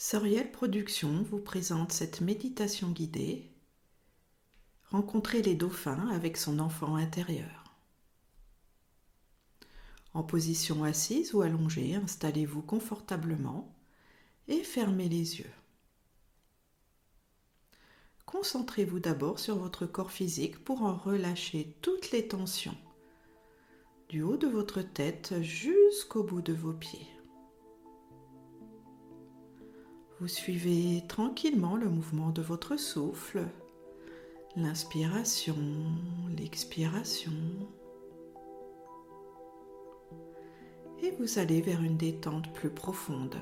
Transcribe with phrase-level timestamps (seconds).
[0.00, 3.50] Soriel Productions vous présente cette méditation guidée
[4.90, 7.64] Rencontrer les dauphins avec son enfant intérieur.
[10.14, 13.74] En position assise ou allongée, installez-vous confortablement
[14.46, 15.50] et fermez les yeux.
[18.24, 22.78] Concentrez-vous d'abord sur votre corps physique pour en relâcher toutes les tensions,
[24.08, 27.17] du haut de votre tête jusqu'au bout de vos pieds.
[30.20, 33.46] Vous suivez tranquillement le mouvement de votre souffle,
[34.56, 35.54] l'inspiration,
[36.36, 37.30] l'expiration.
[41.04, 43.36] Et vous allez vers une détente plus profonde.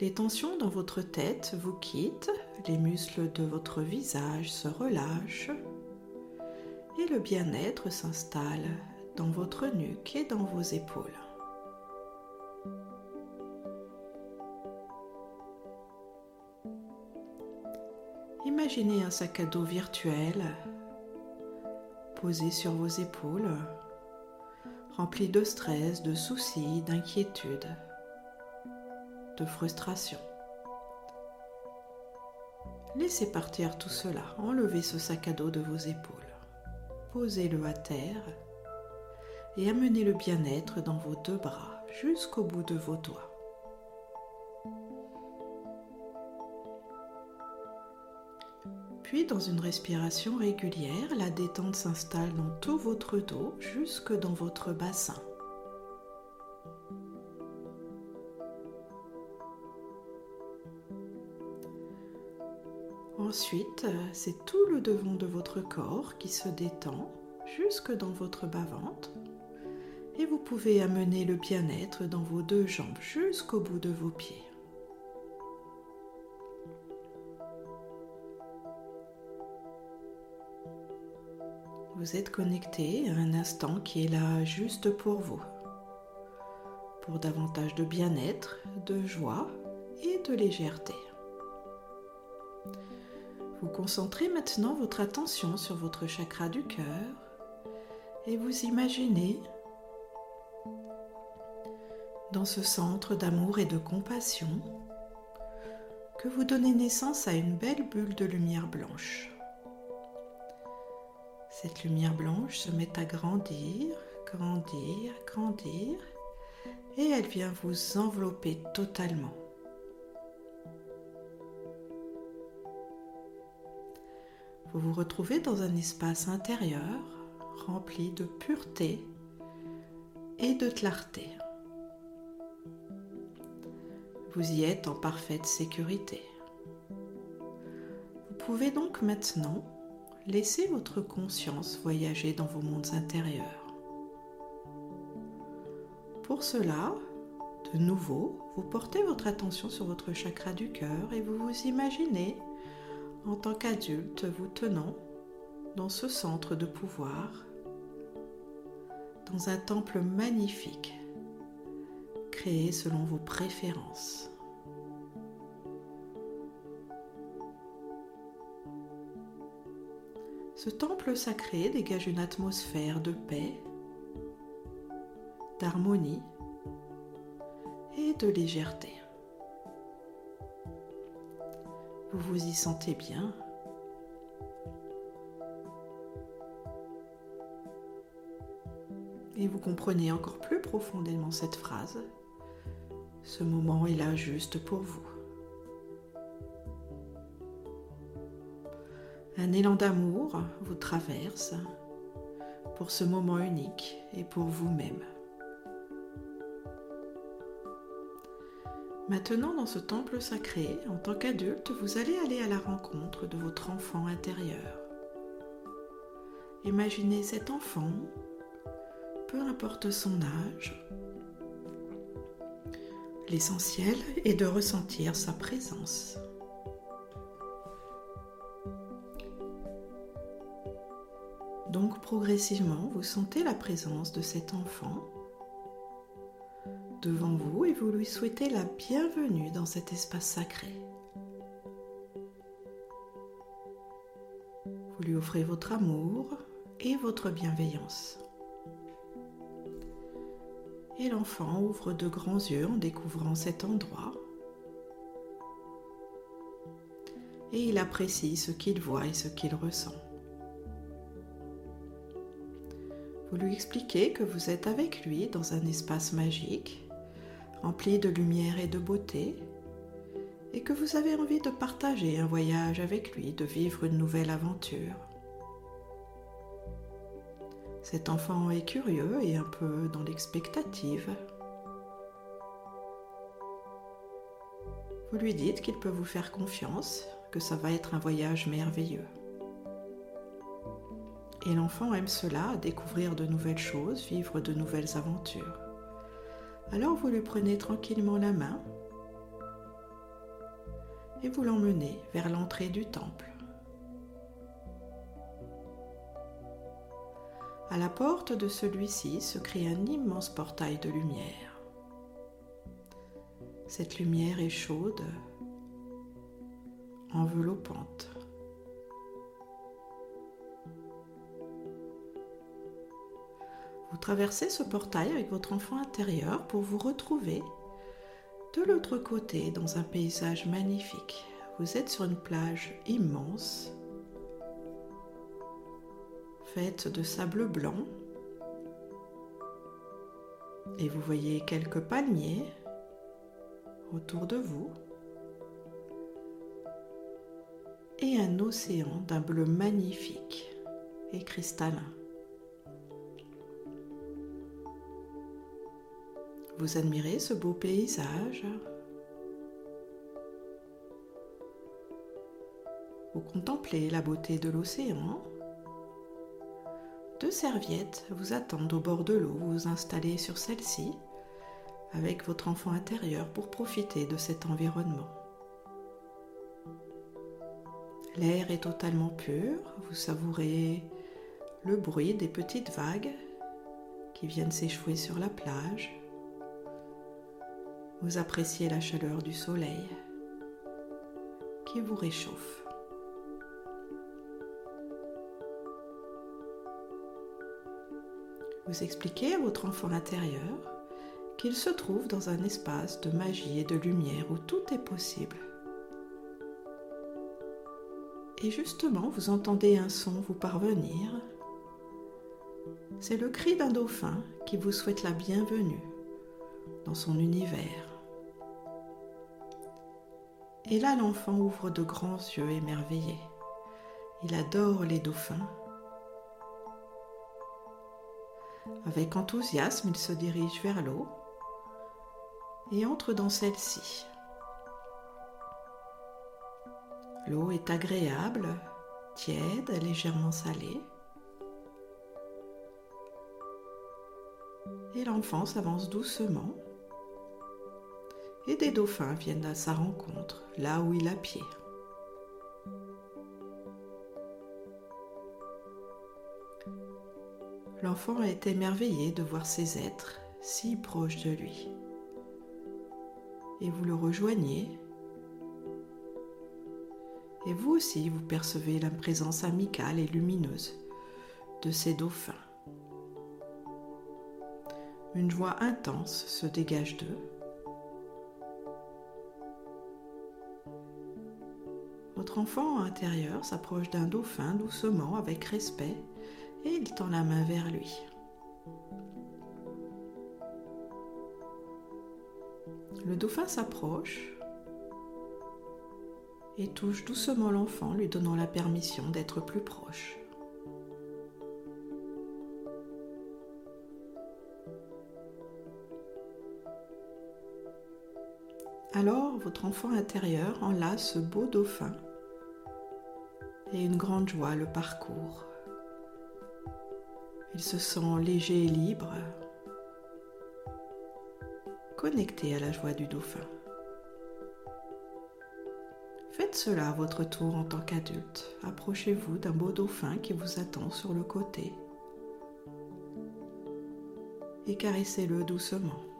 [0.00, 2.30] Les tensions dans votre tête vous quittent,
[2.68, 5.50] les muscles de votre visage se relâchent
[7.00, 8.68] et le bien-être s'installe
[9.16, 11.10] dans votre nuque et dans vos épaules.
[18.74, 20.42] Imaginez un sac à dos virtuel
[22.22, 23.54] posé sur vos épaules,
[24.96, 27.66] rempli de stress, de soucis, d'inquiétude,
[29.36, 30.16] de frustration.
[32.96, 36.32] Laissez partir tout cela, enlevez ce sac à dos de vos épaules,
[37.12, 38.24] posez-le à terre
[39.58, 43.31] et amenez le bien-être dans vos deux bras jusqu'au bout de vos doigts.
[49.12, 54.72] Puis, dans une respiration régulière, la détente s'installe dans tout votre dos jusque dans votre
[54.72, 55.22] bassin.
[63.18, 67.12] Ensuite, c'est tout le devant de votre corps qui se détend
[67.58, 69.10] jusque dans votre bas-ventre
[70.18, 74.51] et vous pouvez amener le bien-être dans vos deux jambes jusqu'au bout de vos pieds.
[82.02, 85.40] Êtes connecté à un instant qui est là juste pour vous,
[87.00, 89.46] pour davantage de bien-être, de joie
[90.02, 90.94] et de légèreté.
[93.62, 96.84] Vous concentrez maintenant votre attention sur votre chakra du cœur
[98.26, 99.40] et vous imaginez
[102.32, 104.60] dans ce centre d'amour et de compassion
[106.18, 109.31] que vous donnez naissance à une belle bulle de lumière blanche.
[111.62, 113.94] Cette lumière blanche se met à grandir,
[114.26, 115.96] grandir, grandir,
[116.98, 119.32] et elle vient vous envelopper totalement.
[124.72, 126.98] Vous vous retrouvez dans un espace intérieur
[127.68, 128.98] rempli de pureté
[130.40, 131.28] et de clarté.
[134.34, 136.22] Vous y êtes en parfaite sécurité.
[136.90, 139.62] Vous pouvez donc maintenant
[140.26, 143.74] laissez votre conscience voyager dans vos mondes intérieurs.
[146.22, 146.94] Pour cela,
[147.72, 152.36] de nouveau, vous portez votre attention sur votre chakra du cœur et vous vous imaginez
[153.26, 154.94] en tant qu'adulte vous tenant
[155.76, 157.44] dans ce centre de pouvoir,
[159.32, 160.92] dans un temple magnifique
[162.30, 164.31] créé selon vos préférences.
[170.62, 173.52] Ce temple sacré dégage une atmosphère de paix,
[175.58, 176.22] d'harmonie
[177.98, 178.92] et de légèreté.
[182.12, 183.34] Vous vous y sentez bien.
[189.36, 191.98] Et vous comprenez encore plus profondément cette phrase.
[193.24, 195.11] Ce moment est là juste pour vous.
[199.42, 201.54] Un élan d'amour vous traverse
[202.76, 205.00] pour ce moment unique et pour vous-même.
[209.08, 213.36] Maintenant, dans ce temple sacré, en tant qu'adulte, vous allez aller à la rencontre de
[213.36, 214.78] votre enfant intérieur.
[216.64, 217.90] Imaginez cet enfant,
[219.26, 220.86] peu importe son âge.
[223.28, 226.16] L'essentiel est de ressentir sa présence.
[232.00, 235.08] Progressivement, vous sentez la présence de cet enfant
[237.00, 240.68] devant vous et vous lui souhaitez la bienvenue dans cet espace sacré.
[244.66, 246.36] Vous lui offrez votre amour
[246.80, 248.18] et votre bienveillance.
[250.98, 254.12] Et l'enfant ouvre de grands yeux en découvrant cet endroit.
[257.52, 259.94] Et il apprécie ce qu'il voit et ce qu'il ressent.
[263.32, 266.86] Vous lui expliquez que vous êtes avec lui dans un espace magique,
[267.62, 269.36] empli de lumière et de beauté,
[270.52, 274.28] et que vous avez envie de partager un voyage avec lui, de vivre une nouvelle
[274.28, 274.94] aventure.
[277.82, 281.08] Cet enfant est curieux et un peu dans l'expectative.
[285.10, 289.06] Vous lui dites qu'il peut vous faire confiance, que ça va être un voyage merveilleux.
[291.44, 295.58] Et l'enfant aime cela, découvrir de nouvelles choses, vivre de nouvelles aventures.
[296.70, 298.60] Alors vous lui prenez tranquillement la main
[301.22, 303.28] et vous l'emmenez vers l'entrée du temple.
[307.70, 311.58] À la porte de celui-ci se crée un immense portail de lumière.
[313.66, 315.02] Cette lumière est chaude,
[317.14, 318.11] enveloppante.
[324.02, 327.40] Traversez ce portail avec votre enfant intérieur pour vous retrouver
[328.54, 331.24] de l'autre côté dans un paysage magnifique.
[331.58, 333.72] Vous êtes sur une plage immense,
[336.46, 337.86] faite de sable blanc,
[340.78, 342.44] et vous voyez quelques palmiers
[343.94, 344.72] autour de vous
[348.00, 350.50] et un océan d'un bleu magnifique
[351.12, 352.01] et cristallin.
[356.62, 358.46] Vous admirez ce beau paysage.
[363.12, 365.24] Vous contemplez la beauté de l'océan.
[367.18, 369.32] Deux serviettes vous attendent au bord de l'eau.
[369.40, 370.92] Vous vous installez sur celle-ci
[371.94, 375.08] avec votre enfant intérieur pour profiter de cet environnement.
[378.14, 379.58] L'air est totalement pur.
[379.88, 380.84] Vous savourez
[381.64, 383.10] le bruit des petites vagues
[384.14, 386.01] qui viennent s'échouer sur la plage.
[388.02, 389.88] Vous appréciez la chaleur du soleil
[391.64, 392.64] qui vous réchauffe.
[398.66, 400.42] Vous expliquez à votre enfant intérieur
[401.38, 405.36] qu'il se trouve dans un espace de magie et de lumière où tout est possible.
[408.42, 411.12] Et justement, vous entendez un son vous parvenir.
[412.98, 415.80] C'est le cri d'un dauphin qui vous souhaite la bienvenue
[416.84, 417.91] dans son univers.
[420.70, 423.20] Et là, l'enfant ouvre de grands yeux émerveillés.
[424.22, 425.48] Il adore les dauphins.
[428.86, 431.08] Avec enthousiasme, il se dirige vers l'eau
[432.70, 434.06] et entre dans celle-ci.
[437.26, 438.48] L'eau est agréable,
[439.14, 440.80] tiède, légèrement salée.
[444.94, 446.54] Et l'enfant s'avance doucement
[448.46, 451.42] et des dauphins viennent à sa rencontre là où il a pied.
[457.82, 461.68] L'enfant est émerveillé de voir ces êtres si proches de lui.
[463.60, 464.68] Et vous le rejoignez.
[467.46, 470.78] Et vous aussi, vous percevez la présence amicale et lumineuse
[471.62, 472.32] de ces dauphins.
[475.14, 477.18] Une joie intense se dégage d'eux
[482.22, 485.96] Votre enfant intérieur s'approche d'un dauphin doucement avec respect
[486.64, 487.92] et il tend la main vers lui.
[493.04, 494.20] Le dauphin s'approche
[496.58, 500.16] et touche doucement l'enfant, lui donnant la permission d'être plus proche.
[508.92, 511.96] Alors votre enfant intérieur enlace ce beau dauphin
[513.72, 515.46] et une grande joie le parcourt.
[517.54, 519.12] Il se sent léger et libre,
[521.96, 523.46] connecté à la joie du dauphin.
[526.32, 528.56] Faites cela à votre tour en tant qu'adulte.
[528.62, 531.72] Approchez-vous d'un beau dauphin qui vous attend sur le côté
[534.66, 536.11] et caressez-le doucement.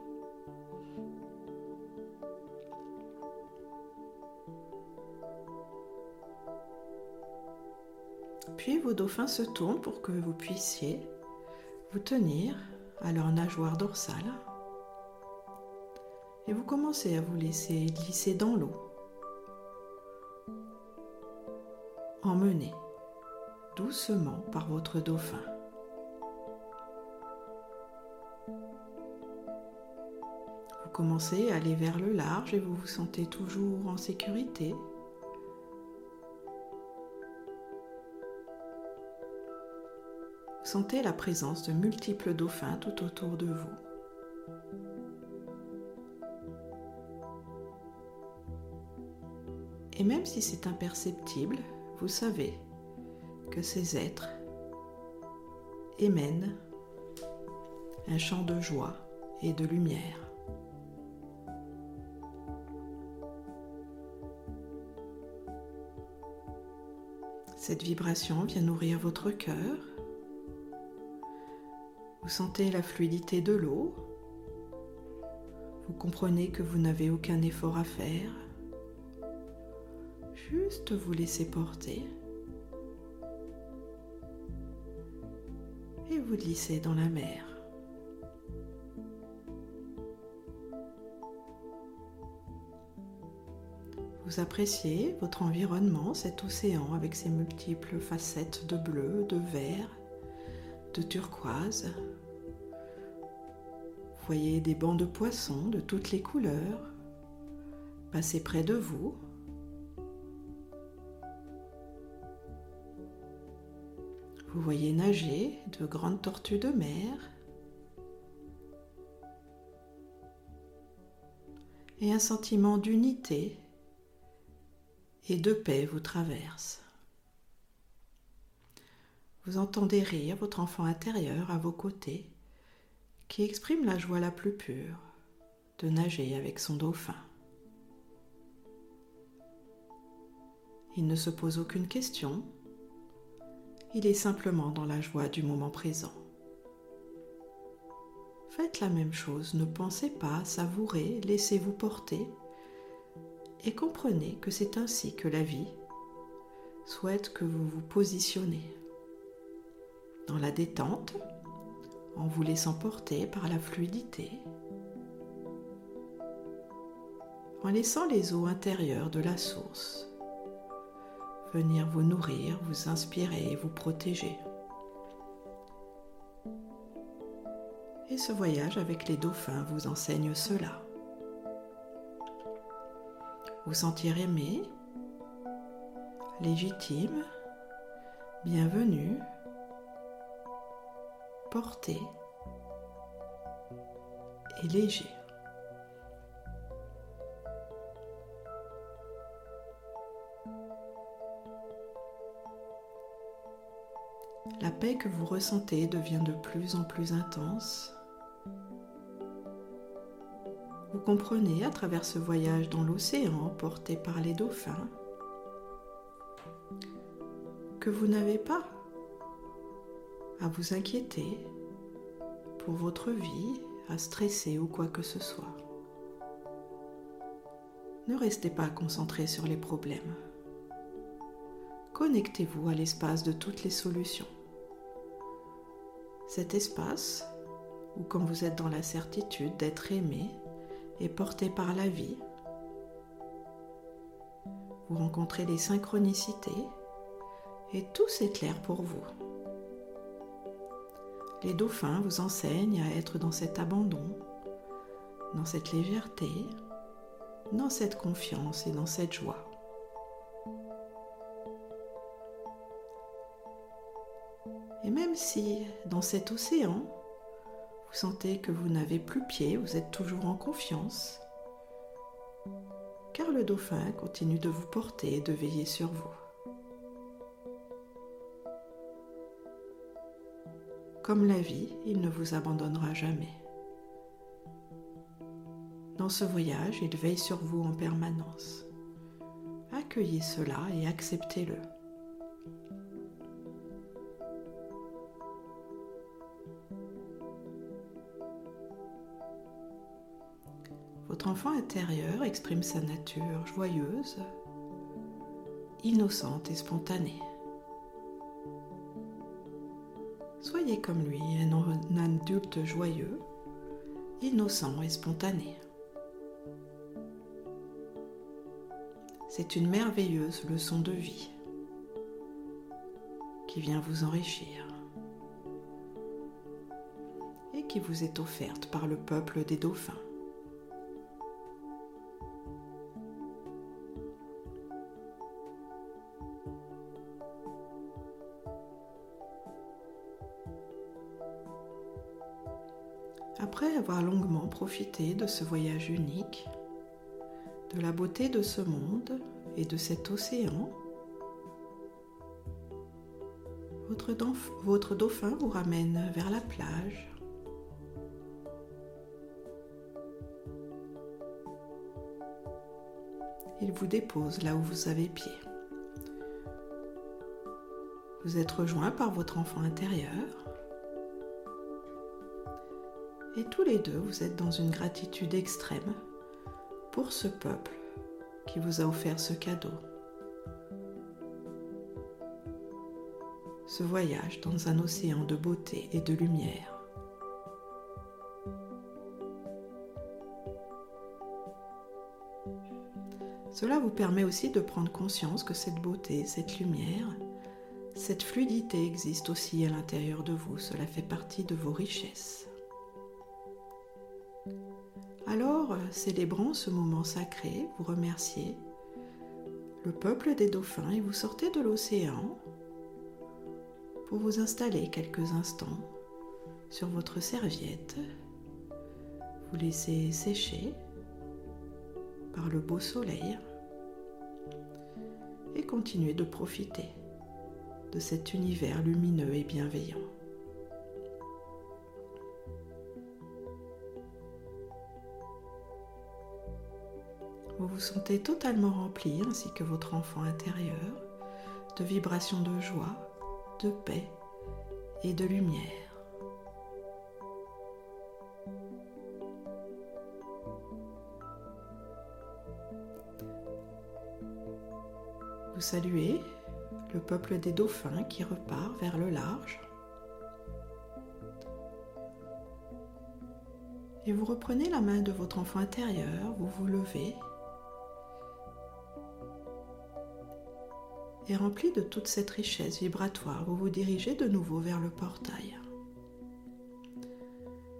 [8.83, 10.99] Vos dauphins se tournent pour que vous puissiez
[11.91, 12.55] vous tenir
[12.99, 14.33] à leur nageoire dorsale
[16.47, 18.73] Et vous commencez à vous laisser glisser dans l'eau,
[22.23, 22.73] emmené
[23.77, 25.39] doucement par votre dauphin.
[30.83, 34.75] Vous commencez à aller vers le large et vous vous sentez toujours en sécurité.
[40.63, 43.69] Sentez la présence de multiples dauphins tout autour de vous.
[49.97, 51.57] Et même si c'est imperceptible,
[51.99, 52.53] vous savez
[53.51, 54.29] que ces êtres
[55.99, 56.55] émènent
[58.07, 58.97] un chant de joie
[59.41, 60.19] et de lumière.
[67.55, 69.92] Cette vibration vient nourrir votre cœur.
[72.23, 73.93] Vous sentez la fluidité de l'eau.
[75.87, 78.31] Vous comprenez que vous n'avez aucun effort à faire
[80.33, 82.01] juste vous laisser porter
[86.09, 87.45] et vous glisser dans la mer.
[94.25, 99.89] Vous appréciez votre environnement, cet océan avec ses multiples facettes de bleu, de vert,
[100.93, 101.91] de turquoise.
[104.27, 106.79] Voyez des bancs de poissons de toutes les couleurs
[108.11, 109.15] passer près de vous
[114.53, 117.31] Vous voyez nager de grandes tortues de mer.
[121.99, 123.57] Et un sentiment d'unité
[125.27, 126.82] et de paix vous traverse.
[129.45, 132.25] Vous entendez rire votre enfant intérieur à vos côtés
[133.27, 134.95] qui exprime la joie la plus pure
[135.79, 137.15] de nager avec son dauphin.
[140.95, 142.41] Il ne se pose aucune question,
[143.93, 146.13] il est simplement dans la joie du moment présent.
[148.49, 152.25] Faites la même chose, ne pensez pas, savourez, laissez-vous porter
[153.65, 155.67] et comprenez que c'est ainsi que la vie
[156.85, 158.82] souhaite que vous vous positionnez.
[160.27, 161.15] Dans la détente,
[162.15, 164.31] en vous laissant porter par la fluidité,
[167.63, 170.13] en laissant les eaux intérieures de la source
[171.53, 174.39] venir vous nourrir, vous inspirer et vous protéger.
[178.09, 180.81] Et ce voyage avec les dauphins vous enseigne cela.
[183.65, 184.63] Vous sentir aimé,
[186.41, 187.23] légitime,
[188.45, 189.19] bienvenu,
[191.53, 192.01] porté
[194.63, 195.05] et léger.
[204.61, 207.95] La paix que vous ressentez devient de plus en plus intense.
[210.91, 214.89] Vous comprenez à travers ce voyage dans l'océan porté par les dauphins
[217.79, 218.63] que vous n'avez pas
[220.41, 221.39] à vous inquiéter
[222.59, 225.55] pour votre vie, à stresser ou quoi que ce soit.
[228.07, 230.15] Ne restez pas concentré sur les problèmes.
[231.93, 234.25] Connectez-vous à l'espace de toutes les solutions
[236.33, 237.27] cet espace
[237.95, 240.31] où quand vous êtes dans la certitude d'être aimé
[240.99, 242.17] et porté par la vie,
[244.89, 246.51] vous rencontrez les synchronicités
[247.71, 249.03] et tout s'éclaire pour vous.
[251.43, 254.17] Les dauphins vous enseignent à être dans cet abandon,
[255.33, 256.29] dans cette légèreté,
[257.51, 259.49] dans cette confiance et dans cette joie.
[264.85, 266.85] Et même si dans cet océan,
[267.87, 271.19] vous sentez que vous n'avez plus pied, vous êtes toujours en confiance,
[273.13, 276.22] car le dauphin continue de vous porter et de veiller sur vous.
[281.03, 283.33] Comme la vie, il ne vous abandonnera jamais.
[285.97, 288.65] Dans ce voyage, il veille sur vous en permanence.
[289.73, 291.57] Accueillez cela et acceptez-le.
[301.09, 304.19] Votre enfant intérieur exprime sa nature joyeuse,
[305.83, 307.21] innocente et spontanée.
[310.63, 313.19] Soyez comme lui, un adulte joyeux,
[314.21, 315.57] innocent et spontané.
[319.27, 321.29] C'est une merveilleuse leçon de vie
[323.49, 324.65] qui vient vous enrichir
[327.53, 330.02] et qui vous est offerte par le peuple des dauphins.
[344.63, 346.47] Profité de ce voyage unique,
[347.75, 349.19] de la beauté de ce monde
[349.57, 350.71] et de cet océan,
[354.63, 357.11] votre, dauphin vous ramène vers la plage.
[363.59, 365.33] Il vous dépose là où vous avez pied.
[368.23, 370.42] Vous êtes rejoint par votre enfant intérieur.
[373.35, 375.93] Et tous les deux, vous êtes dans une gratitude extrême
[376.91, 377.71] pour ce peuple
[378.45, 379.71] qui vous a offert ce cadeau.
[383.65, 386.79] Ce voyage dans un océan de beauté et de lumière.
[393.51, 397.07] Cela vous permet aussi de prendre conscience que cette beauté, cette lumière,
[397.95, 400.59] cette fluidité existe aussi à l'intérieur de vous.
[400.59, 402.47] Cela fait partie de vos richesses.
[405.25, 408.55] Alors, célébrant ce moment sacré, vous remerciez
[409.85, 412.37] le peuple des dauphins et vous sortez de l'océan
[414.07, 415.79] pour vous installer quelques instants
[416.69, 417.95] sur votre serviette.
[419.51, 420.73] Vous laissez sécher
[422.33, 423.37] par le beau soleil
[425.55, 426.89] et continuez de profiter
[427.91, 430.02] de cet univers lumineux et bienveillant.
[437.63, 440.75] Vous vous sentez totalement rempli, ainsi que votre enfant intérieur,
[441.77, 442.93] de vibrations de joie,
[443.61, 444.03] de paix
[445.01, 445.61] et de lumière.
[455.55, 456.19] Vous saluez
[456.93, 459.61] le peuple des dauphins qui repart vers le large.
[464.05, 467.15] Et vous reprenez la main de votre enfant intérieur, vous vous levez
[471.27, 475.57] et rempli de toute cette richesse vibratoire, vous vous dirigez de nouveau vers le portail.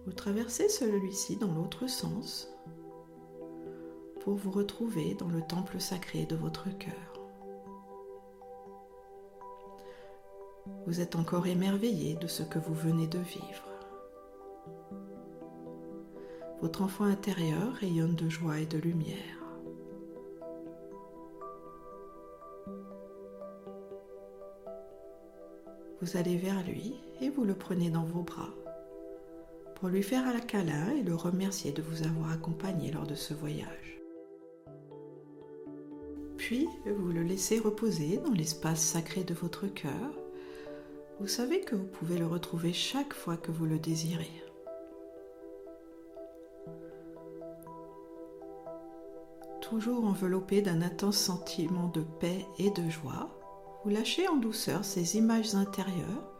[0.05, 2.49] Vous traversez celui-ci dans l'autre sens
[4.21, 7.13] pour vous retrouver dans le temple sacré de votre cœur.
[10.85, 13.67] Vous êtes encore émerveillé de ce que vous venez de vivre.
[16.61, 19.42] Votre enfant intérieur rayonne de joie et de lumière.
[26.03, 28.49] Vous allez vers lui et vous le prenez dans vos bras
[29.75, 33.33] pour lui faire un câlin et le remercier de vous avoir accompagné lors de ce
[33.33, 34.01] voyage.
[36.35, 40.11] Puis vous le laissez reposer dans l'espace sacré de votre cœur.
[41.21, 44.43] Vous savez que vous pouvez le retrouver chaque fois que vous le désirez.
[49.61, 53.29] Toujours enveloppé d'un intense sentiment de paix et de joie,
[53.83, 56.31] vous lâchez en douceur ces images intérieures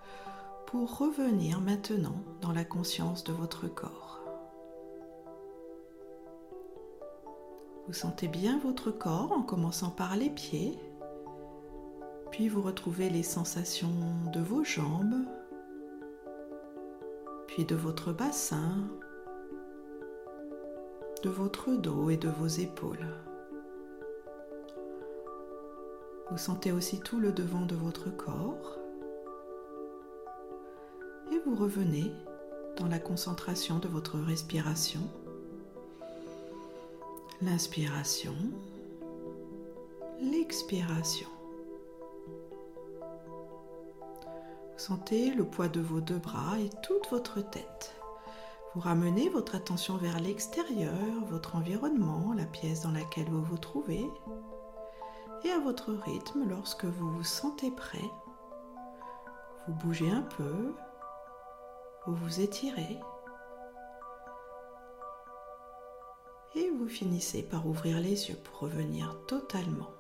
[0.67, 4.21] pour revenir maintenant dans la conscience de votre corps.
[7.88, 10.79] Vous sentez bien votre corps en commençant par les pieds,
[12.32, 13.89] puis vous retrouvez les sensations
[14.32, 15.25] de vos jambes,
[17.47, 18.88] puis de votre bassin,
[21.23, 23.06] de votre dos et de vos épaules.
[26.31, 28.77] Vous sentez aussi tout le devant de votre corps
[31.31, 32.12] et vous revenez
[32.77, 35.01] dans la concentration de votre respiration.
[37.41, 38.36] L'inspiration,
[40.21, 41.27] l'expiration.
[44.73, 47.95] Vous sentez le poids de vos deux bras et toute votre tête.
[48.73, 50.95] Vous ramenez votre attention vers l'extérieur,
[51.29, 54.03] votre environnement, la pièce dans laquelle vous vous trouvez
[55.43, 58.10] et à votre rythme lorsque vous vous sentez prêt.
[59.67, 60.73] Vous bougez un peu,
[62.06, 62.99] vous vous étirez
[66.56, 69.91] et vous finissez par ouvrir les yeux pour revenir totalement